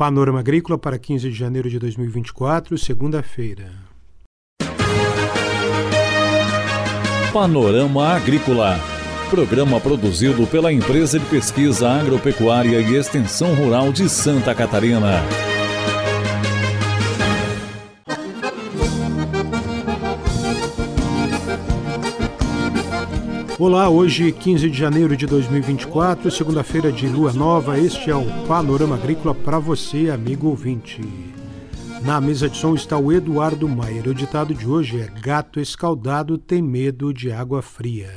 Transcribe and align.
Panorama 0.00 0.40
Agrícola 0.40 0.78
para 0.78 0.98
15 0.98 1.28
de 1.28 1.34
janeiro 1.36 1.68
de 1.68 1.78
2024, 1.78 2.78
segunda-feira. 2.78 3.70
Panorama 7.30 8.08
Agrícola. 8.14 8.80
Programa 9.28 9.78
produzido 9.78 10.46
pela 10.46 10.72
Empresa 10.72 11.18
de 11.18 11.26
Pesquisa 11.26 11.90
Agropecuária 11.90 12.80
e 12.80 12.96
Extensão 12.96 13.54
Rural 13.54 13.92
de 13.92 14.08
Santa 14.08 14.54
Catarina. 14.54 15.20
Olá, 23.60 23.90
hoje 23.90 24.32
15 24.32 24.70
de 24.70 24.78
janeiro 24.78 25.14
de 25.14 25.26
2024, 25.26 26.30
segunda-feira 26.30 26.90
de 26.90 27.06
lua 27.06 27.30
nova. 27.30 27.78
Este 27.78 28.10
é 28.10 28.16
o 28.16 28.24
Panorama 28.46 28.94
Agrícola 28.94 29.34
para 29.34 29.58
você, 29.58 30.08
amigo 30.08 30.48
ouvinte. 30.48 31.02
Na 32.02 32.22
mesa 32.22 32.48
de 32.48 32.56
som 32.56 32.74
está 32.74 32.96
o 32.96 33.12
Eduardo 33.12 33.68
Maier. 33.68 34.08
O 34.08 34.14
ditado 34.14 34.54
de 34.54 34.66
hoje 34.66 35.02
é: 35.02 35.20
Gato 35.20 35.60
escaldado 35.60 36.38
tem 36.38 36.62
medo 36.62 37.12
de 37.12 37.30
água 37.30 37.60
fria. 37.60 38.10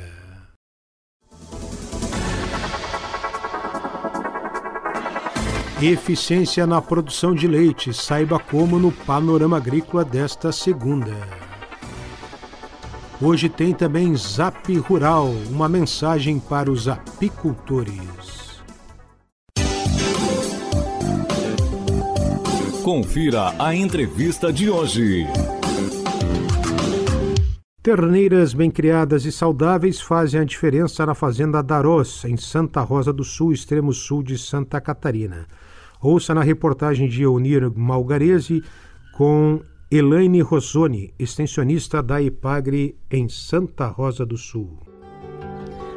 Eficiência 5.82 6.66
na 6.66 6.80
produção 6.80 7.34
de 7.34 7.46
leite. 7.46 7.92
Saiba 7.92 8.38
como 8.38 8.78
no 8.78 8.90
Panorama 8.90 9.58
Agrícola 9.58 10.06
desta 10.06 10.50
segunda. 10.50 11.43
Hoje 13.22 13.48
tem 13.48 13.72
também 13.72 14.14
Zap 14.16 14.76
Rural, 14.78 15.28
uma 15.48 15.68
mensagem 15.68 16.40
para 16.40 16.68
os 16.68 16.88
apicultores. 16.88 18.60
Confira 22.82 23.54
a 23.56 23.72
entrevista 23.72 24.52
de 24.52 24.68
hoje. 24.68 25.26
Terneiras 27.84 28.52
bem 28.52 28.70
criadas 28.70 29.24
e 29.24 29.30
saudáveis 29.30 30.00
fazem 30.00 30.40
a 30.40 30.44
diferença 30.44 31.06
na 31.06 31.14
Fazenda 31.14 31.62
Daros, 31.62 32.24
em 32.24 32.36
Santa 32.36 32.80
Rosa 32.80 33.12
do 33.12 33.22
Sul, 33.22 33.52
extremo 33.52 33.92
sul 33.92 34.24
de 34.24 34.36
Santa 34.36 34.80
Catarina. 34.80 35.46
Ouça 36.02 36.34
na 36.34 36.42
reportagem 36.42 37.08
de 37.08 37.22
Eunir 37.22 37.70
Malgarese 37.74 38.62
com 39.16 39.60
Elaine 39.96 40.40
Rossoni, 40.40 41.14
extensionista 41.16 42.02
da 42.02 42.20
Ipagre 42.20 42.98
em 43.08 43.28
Santa 43.28 43.86
Rosa 43.86 44.26
do 44.26 44.36
Sul. 44.36 44.76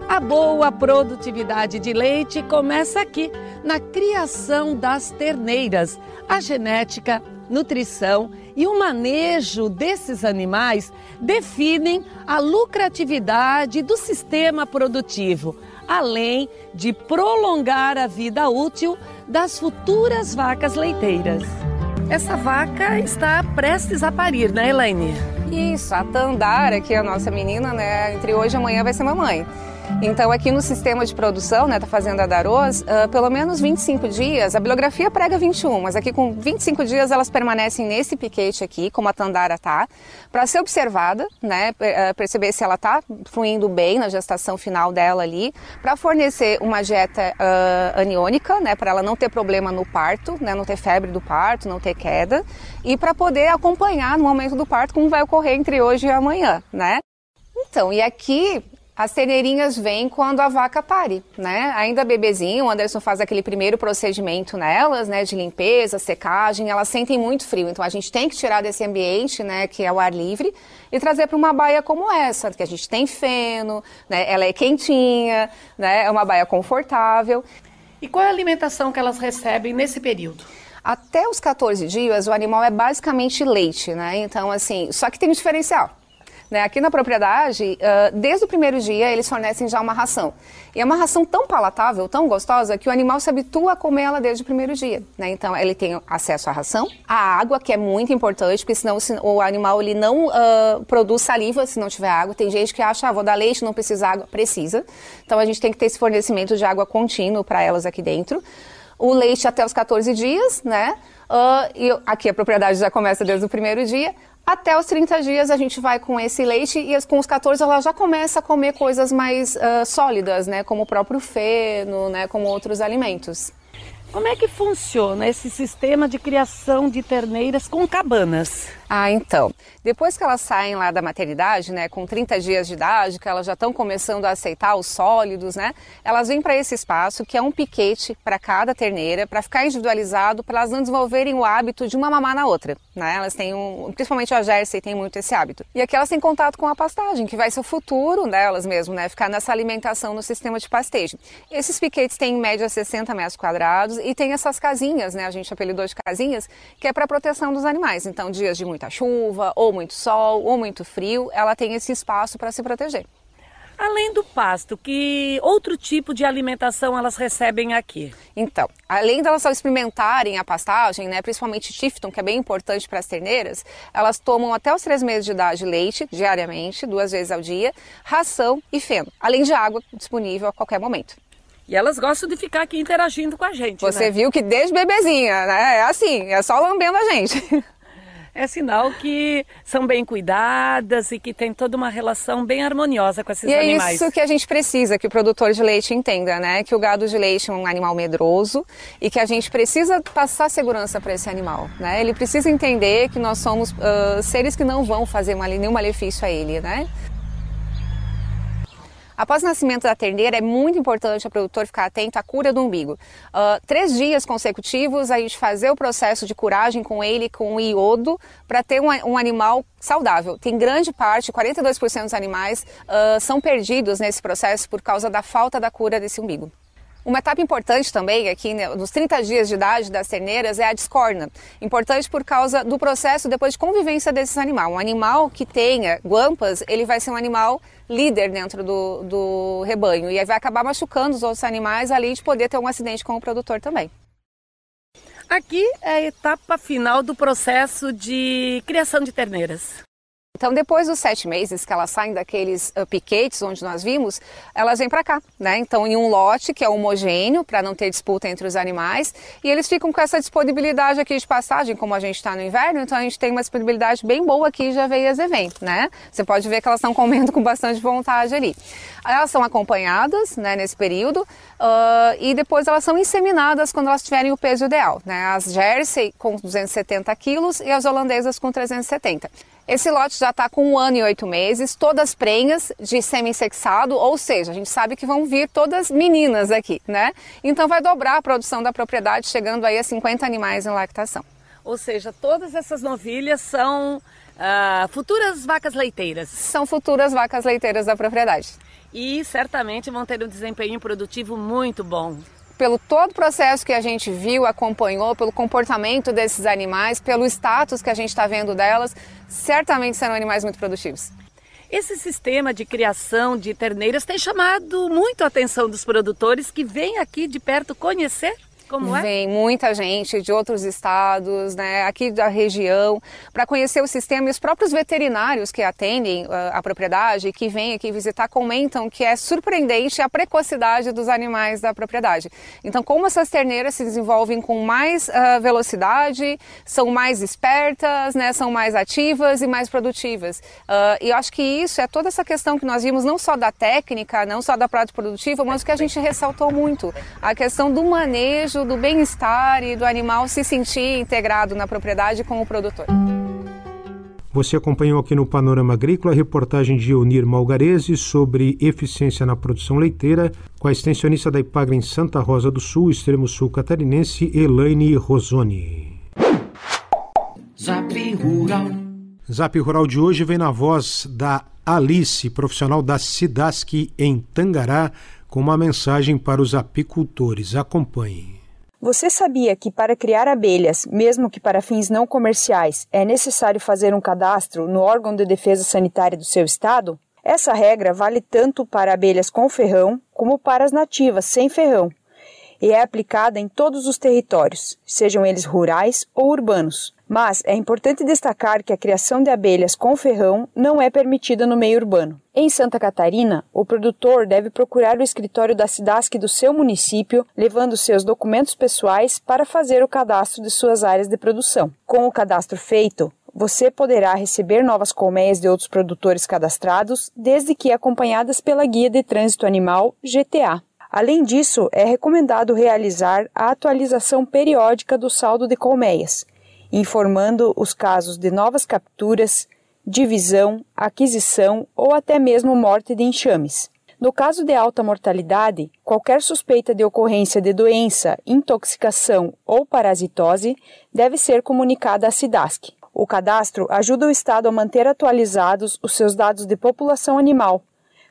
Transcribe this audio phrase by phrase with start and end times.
[0.07, 3.31] A boa produtividade de leite começa aqui,
[3.63, 5.99] na criação das terneiras.
[6.29, 15.55] A genética, nutrição e o manejo desses animais definem a lucratividade do sistema produtivo,
[15.87, 18.95] além de prolongar a vida útil
[19.27, 21.66] das futuras vacas leiteiras.
[22.09, 25.13] Essa vaca está prestes a parir, né, Elaine?
[25.51, 29.03] Isso, a Tandara, que é a nossa menina, né, entre hoje e amanhã vai ser
[29.03, 29.45] mamãe.
[30.01, 34.07] Então, aqui no sistema de produção né, da Fazenda da Aroz, uh, pelo menos 25
[34.09, 38.91] dias, a bibliografia prega 21, mas aqui com 25 dias elas permanecem nesse piquete aqui,
[38.91, 39.87] como a Tandara está,
[40.31, 45.23] para ser observada, né, uh, perceber se ela está fluindo bem na gestação final dela
[45.23, 50.37] ali, para fornecer uma dieta uh, aniônica, né, para ela não ter problema no parto,
[50.39, 52.43] né, não ter febre do parto, não ter queda,
[52.83, 56.61] e para poder acompanhar no momento do parto como vai ocorrer entre hoje e amanhã,
[56.71, 56.99] né?
[57.69, 58.63] Então, e aqui
[58.97, 61.71] as terneirinhas vêm quando a vaca pare, né?
[61.75, 67.19] Ainda bebezinho, o Anderson faz aquele primeiro procedimento nelas, né, de limpeza, secagem, elas sentem
[67.19, 70.11] muito frio, então a gente tem que tirar desse ambiente, né, que é o ar
[70.11, 70.51] livre,
[70.91, 74.51] e trazer para uma baia como essa, que a gente tem feno, né, ela é
[74.51, 75.47] quentinha,
[75.77, 77.43] né, é uma baia confortável.
[78.01, 80.43] E qual é a alimentação que elas recebem nesse período?
[80.83, 84.19] Até os 14 dias, o animal é basicamente leite, né?
[84.19, 85.89] Então, assim, só que tem um diferencial.
[86.49, 86.63] Né?
[86.63, 90.33] Aqui na propriedade, uh, desde o primeiro dia, eles fornecem já uma ração.
[90.73, 94.03] E é uma ração tão palatável, tão gostosa, que o animal se habitua a comer
[94.03, 95.03] ela desde o primeiro dia.
[95.17, 95.29] Né?
[95.29, 99.41] Então, ele tem acesso à ração, à água, que é muito importante, porque senão o
[99.41, 102.33] animal ele não uh, produz saliva se não tiver água.
[102.33, 104.27] Tem gente que acha, ah, vou dar leite, não precisa água.
[104.27, 104.85] Precisa.
[105.25, 108.41] Então, a gente tem que ter esse fornecimento de água contínuo para elas aqui dentro.
[108.97, 110.95] O leite até os 14 dias, né?
[111.29, 114.15] Uh, e aqui a propriedade já começa desde o primeiro dia.
[114.47, 117.81] Até os 30 dias a gente vai com esse leite e com os 14 ela
[117.81, 120.63] já começa a comer coisas mais uh, sólidas, né?
[120.63, 122.29] Como o próprio feno, né?
[122.29, 123.51] Como outros alimentos.
[124.09, 128.69] Como é que funciona esse sistema de criação de terneiras com cabanas?
[128.89, 129.51] Ah, então.
[129.83, 133.45] Depois que elas saem lá da maternidade, né, com 30 dias de idade, que elas
[133.45, 135.73] já estão começando a aceitar os sólidos, né,
[136.03, 140.43] elas vêm para esse espaço que é um piquete para cada terneira, para ficar individualizado,
[140.43, 143.15] para elas não desenvolverem o hábito de uma mamar na outra, né?
[143.15, 145.65] Elas têm um, principalmente a Jersey tem muito esse hábito.
[145.73, 148.93] E aqui elas têm contato com a pastagem, que vai ser o futuro delas mesmo,
[148.93, 151.17] né, ficar nessa alimentação no sistema de pastejo.
[151.51, 155.53] Esses piquetes têm em média 60 metros quadrados e tem essas casinhas, né, a gente
[155.53, 156.49] apelidou de casinhas,
[156.79, 158.05] que é para proteção dos animais.
[158.05, 162.37] Então, dias de muita chuva ou muito sol ou muito frio, ela tem esse espaço
[162.37, 163.05] para se proteger.
[163.75, 168.11] Além do pasto, que outro tipo de alimentação elas recebem aqui?
[168.35, 172.97] Então, além delas só experimentarem a pastagem, né, principalmente Tifton, que é bem importante para
[172.97, 173.63] as terneiras,
[173.93, 177.71] elas tomam até os três meses de idade leite diariamente, duas vezes ao dia,
[178.03, 181.15] ração e feno, além de água disponível a qualquer momento.
[181.67, 183.81] E elas gostam de ficar aqui interagindo com a gente.
[183.81, 184.11] Você né?
[184.11, 185.77] viu que desde bebezinha, né?
[185.77, 187.63] É assim, é só lambendo a gente.
[188.37, 193.31] é sinal que são bem cuidadas e que tem toda uma relação bem harmoniosa com
[193.31, 193.89] esses e animais.
[193.89, 196.63] é isso que a gente precisa que o produtor de leite entenda, né?
[196.63, 198.63] Que o gado de leite é um animal medroso
[199.01, 201.99] e que a gente precisa passar segurança para esse animal, né?
[201.99, 206.29] Ele precisa entender que nós somos uh, seres que não vão fazer nenhum malefício a
[206.29, 206.87] ele, né?
[209.17, 212.61] Após o nascimento da terneira, é muito importante o produtor ficar atento à cura do
[212.61, 212.93] umbigo.
[212.93, 218.19] Uh, três dias consecutivos, a gente fazer o processo de curagem com ele, com iodo,
[218.47, 220.37] para ter um, um, animal saudável.
[220.37, 225.59] Tem grande parte, 42% dos animais, uh, são perdidos nesse processo por causa da falta
[225.59, 226.51] da cura desse umbigo.
[227.07, 230.73] Uma etapa importante também aqui né, nos 30 dias de idade das terneiras é a
[230.73, 231.31] discorna.
[231.61, 234.69] Importante por causa do processo depois de convivência desses animais.
[234.69, 240.11] Um animal que tenha guampas, ele vai ser um animal líder dentro do, do rebanho
[240.11, 243.15] e aí vai acabar machucando os outros animais além de poder ter um acidente com
[243.15, 243.89] o produtor também.
[245.29, 249.81] Aqui é a etapa final do processo de criação de terneiras.
[250.37, 254.21] Então, depois dos sete meses que elas saem daqueles uh, piquetes onde nós vimos,
[254.53, 255.57] elas vêm para cá, né?
[255.57, 259.49] Então, em um lote que é homogêneo, para não ter disputa entre os animais, e
[259.49, 262.95] eles ficam com essa disponibilidade aqui de passagem, como a gente está no inverno, então
[262.95, 265.89] a gente tem uma disponibilidade bem boa aqui já veio as eventos, né?
[266.11, 268.55] Você pode ver que elas estão comendo com bastante vontade ali.
[269.03, 274.31] Elas são acompanhadas, né, nesse período, uh, e depois elas são inseminadas quando elas tiverem
[274.31, 275.29] o peso ideal, né?
[275.29, 279.31] As Jersey com 270 quilos e as holandesas com 370.
[279.67, 284.17] Esse lote já está com um ano e oito meses, todas prenhas de semi-sexado, ou
[284.17, 287.11] seja, a gente sabe que vão vir todas meninas aqui, né?
[287.43, 291.23] Então vai dobrar a produção da propriedade, chegando aí a 50 animais em lactação.
[291.65, 296.29] Ou seja, todas essas novilhas são uh, futuras vacas leiteiras.
[296.29, 298.53] São futuras vacas leiteiras da propriedade.
[298.93, 302.17] E certamente vão ter um desempenho produtivo muito bom
[302.57, 307.81] pelo todo o processo que a gente viu, acompanhou, pelo comportamento desses animais, pelo status
[307.81, 308.95] que a gente está vendo delas,
[309.27, 311.11] certamente serão animais muito produtivos.
[311.69, 316.97] Esse sistema de criação de terneiras tem chamado muito a atenção dos produtores que vêm
[316.97, 318.33] aqui de perto conhecer
[318.67, 319.01] como é?
[319.01, 323.01] Vem muita gente de outros estados, né, aqui da região,
[323.33, 327.73] para conhecer o sistema e os próprios veterinários que atendem uh, a propriedade, que vêm
[327.73, 332.29] aqui visitar, comentam que é surpreendente a precocidade dos animais da propriedade.
[332.63, 338.51] Então, como essas terneiras se desenvolvem com mais uh, velocidade, são mais espertas, né, são
[338.51, 340.39] mais ativas e mais produtivas.
[340.67, 343.35] Uh, e eu acho que isso é toda essa questão que nós vimos, não só
[343.35, 347.33] da técnica, não só da prática produtiva, mas o que a gente ressaltou muito, a
[347.33, 352.45] questão do manejo do bem-estar e do animal se sentir integrado na propriedade com o
[352.45, 352.85] produtor.
[354.37, 359.77] Você acompanhou aqui no Panorama Agrícola a reportagem de Eunir Malgarese sobre eficiência na produção
[359.77, 364.93] leiteira com a extensionista da Ipagra em Santa Rosa do Sul, extremo sul catarinense, Elaine
[364.95, 365.99] Rosoni.
[367.59, 368.67] Zap Rural.
[369.31, 374.91] Zap Rural de hoje vem na voz da Alice, profissional da Sidask em Tangará,
[375.27, 377.55] com uma mensagem para os apicultores.
[377.55, 378.36] Acompanhe.
[378.79, 383.93] Você sabia que para criar abelhas, mesmo que para fins não comerciais, é necessário fazer
[383.93, 386.99] um cadastro no órgão de defesa sanitária do seu estado?
[387.23, 391.91] Essa regra vale tanto para abelhas com ferrão como para as nativas sem ferrão
[392.61, 396.95] e é aplicada em todos os territórios, sejam eles rurais ou urbanos.
[397.07, 401.55] Mas é importante destacar que a criação de abelhas com ferrão não é permitida no
[401.55, 402.19] meio urbano.
[402.35, 407.77] Em Santa Catarina, o produtor deve procurar o escritório da SIDASC do seu município, levando
[407.77, 411.71] seus documentos pessoais para fazer o cadastro de suas áreas de produção.
[411.85, 417.71] Com o cadastro feito, você poderá receber novas colmeias de outros produtores cadastrados, desde que
[417.71, 420.63] acompanhadas pela Guia de Trânsito Animal GTA.
[420.89, 426.25] Além disso, é recomendado realizar a atualização periódica do saldo de colmeias,
[426.71, 429.47] informando os casos de novas capturas,
[429.85, 433.69] divisão, aquisição ou até mesmo morte de enxames.
[433.99, 440.55] No caso de alta mortalidade, qualquer suspeita de ocorrência de doença, intoxicação ou parasitose
[440.93, 442.73] deve ser comunicada à SIDASC.
[442.93, 447.63] O cadastro ajuda o Estado a manter atualizados os seus dados de população animal,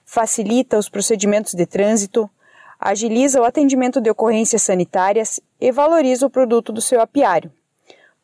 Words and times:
facilita 0.05 0.79
os 0.79 0.89
procedimentos 0.89 1.55
de 1.55 1.67
trânsito, 1.67 2.31
agiliza 2.89 3.41
o 3.41 3.45
atendimento 3.45 4.01
de 4.01 4.11
ocorrências 4.11 4.63
sanitárias 4.63 5.41
e 5.61 5.71
valoriza 5.73 6.27
o 6.27 6.31
produto 6.31 6.73
do 6.73 6.81
seu 6.81 7.01
apiário 7.01 7.51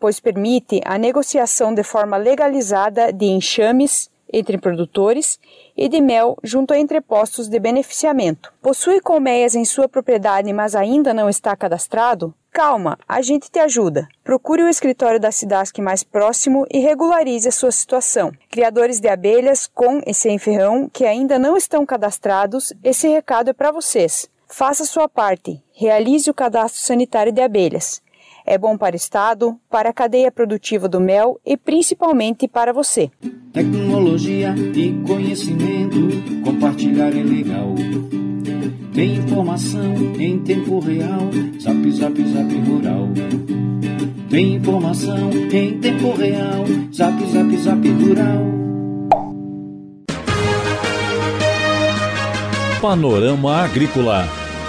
pois 0.02 0.19
permite 0.19 0.81
a 0.85 0.99
negociação 0.99 1.73
de 1.73 1.85
forma 1.85 2.16
legalizada 2.16 3.12
de 3.12 3.26
enxames 3.26 4.11
entre 4.33 4.59
produtores 4.59 5.38
e 5.76 5.88
de 5.88 6.00
mel 6.00 6.37
junto 6.42 6.75
a 6.75 6.78
entrepostos 6.78 7.49
de 7.49 7.61
beneficiamento. 7.61 8.52
Possui 8.61 9.00
colmeias 9.00 9.54
em 9.54 9.64
sua 9.64 9.88
propriedade, 9.88 10.52
mas 10.52 10.75
ainda 10.75 11.14
não 11.14 11.28
está 11.28 11.54
cadastrado? 11.54 12.35
Calma, 12.50 12.99
a 13.07 13.23
gente 13.23 13.49
te 13.49 13.61
ajuda. 13.61 14.09
Procure 14.25 14.64
o 14.64 14.69
escritório 14.69 15.21
da 15.21 15.31
Cidasc 15.31 15.78
mais 15.78 16.02
próximo 16.02 16.66
e 16.69 16.81
regularize 16.81 17.49
a 17.49 17.52
sua 17.52 17.71
situação. 17.71 18.33
Criadores 18.50 18.99
de 18.99 19.09
abelhas 19.09 19.69
com 19.69 20.00
e 20.04 20.12
sem 20.12 20.37
ferrão 20.37 20.90
que 20.92 21.04
ainda 21.04 21.38
não 21.38 21.57
estão 21.57 21.87
cadastrados, 21.87 22.73
esse 22.83 23.07
recado 23.07 23.50
é 23.50 23.52
para 23.52 23.71
vocês. 23.71 24.32
Faça 24.52 24.85
sua 24.85 25.09
parte. 25.09 25.62
Realize 25.73 26.28
o 26.28 26.35
cadastro 26.35 26.82
sanitário 26.82 27.32
de 27.32 27.40
abelhas. 27.40 28.02
É 28.44 28.59
bom 28.59 28.76
para 28.76 28.92
o 28.92 28.97
Estado, 28.97 29.59
para 29.71 29.88
a 29.88 29.92
cadeia 29.94 30.30
produtiva 30.30 30.87
do 30.87 31.00
mel 31.00 31.40
e 31.42 31.56
principalmente 31.56 32.47
para 32.47 32.71
você. 32.71 33.11
Tecnologia 33.50 34.54
e 34.75 34.92
conhecimento, 35.06 35.97
compartilhar 36.44 37.09
é 37.16 37.23
legal. 37.23 37.75
Tem 38.92 39.14
informação 39.14 39.94
em 40.21 40.38
tempo 40.40 40.80
real, 40.80 41.30
zap, 41.59 41.90
zap, 41.90 42.23
zap 42.23 42.54
rural. 42.61 43.09
Tem 44.28 44.56
informação 44.56 45.30
em 45.50 45.80
tempo 45.80 46.12
real, 46.12 46.64
zap, 46.92 47.26
zap, 47.32 47.56
zap 47.56 47.88
rural. 47.88 48.52
Panorama 52.82 53.62
Agrícola. 53.62 54.41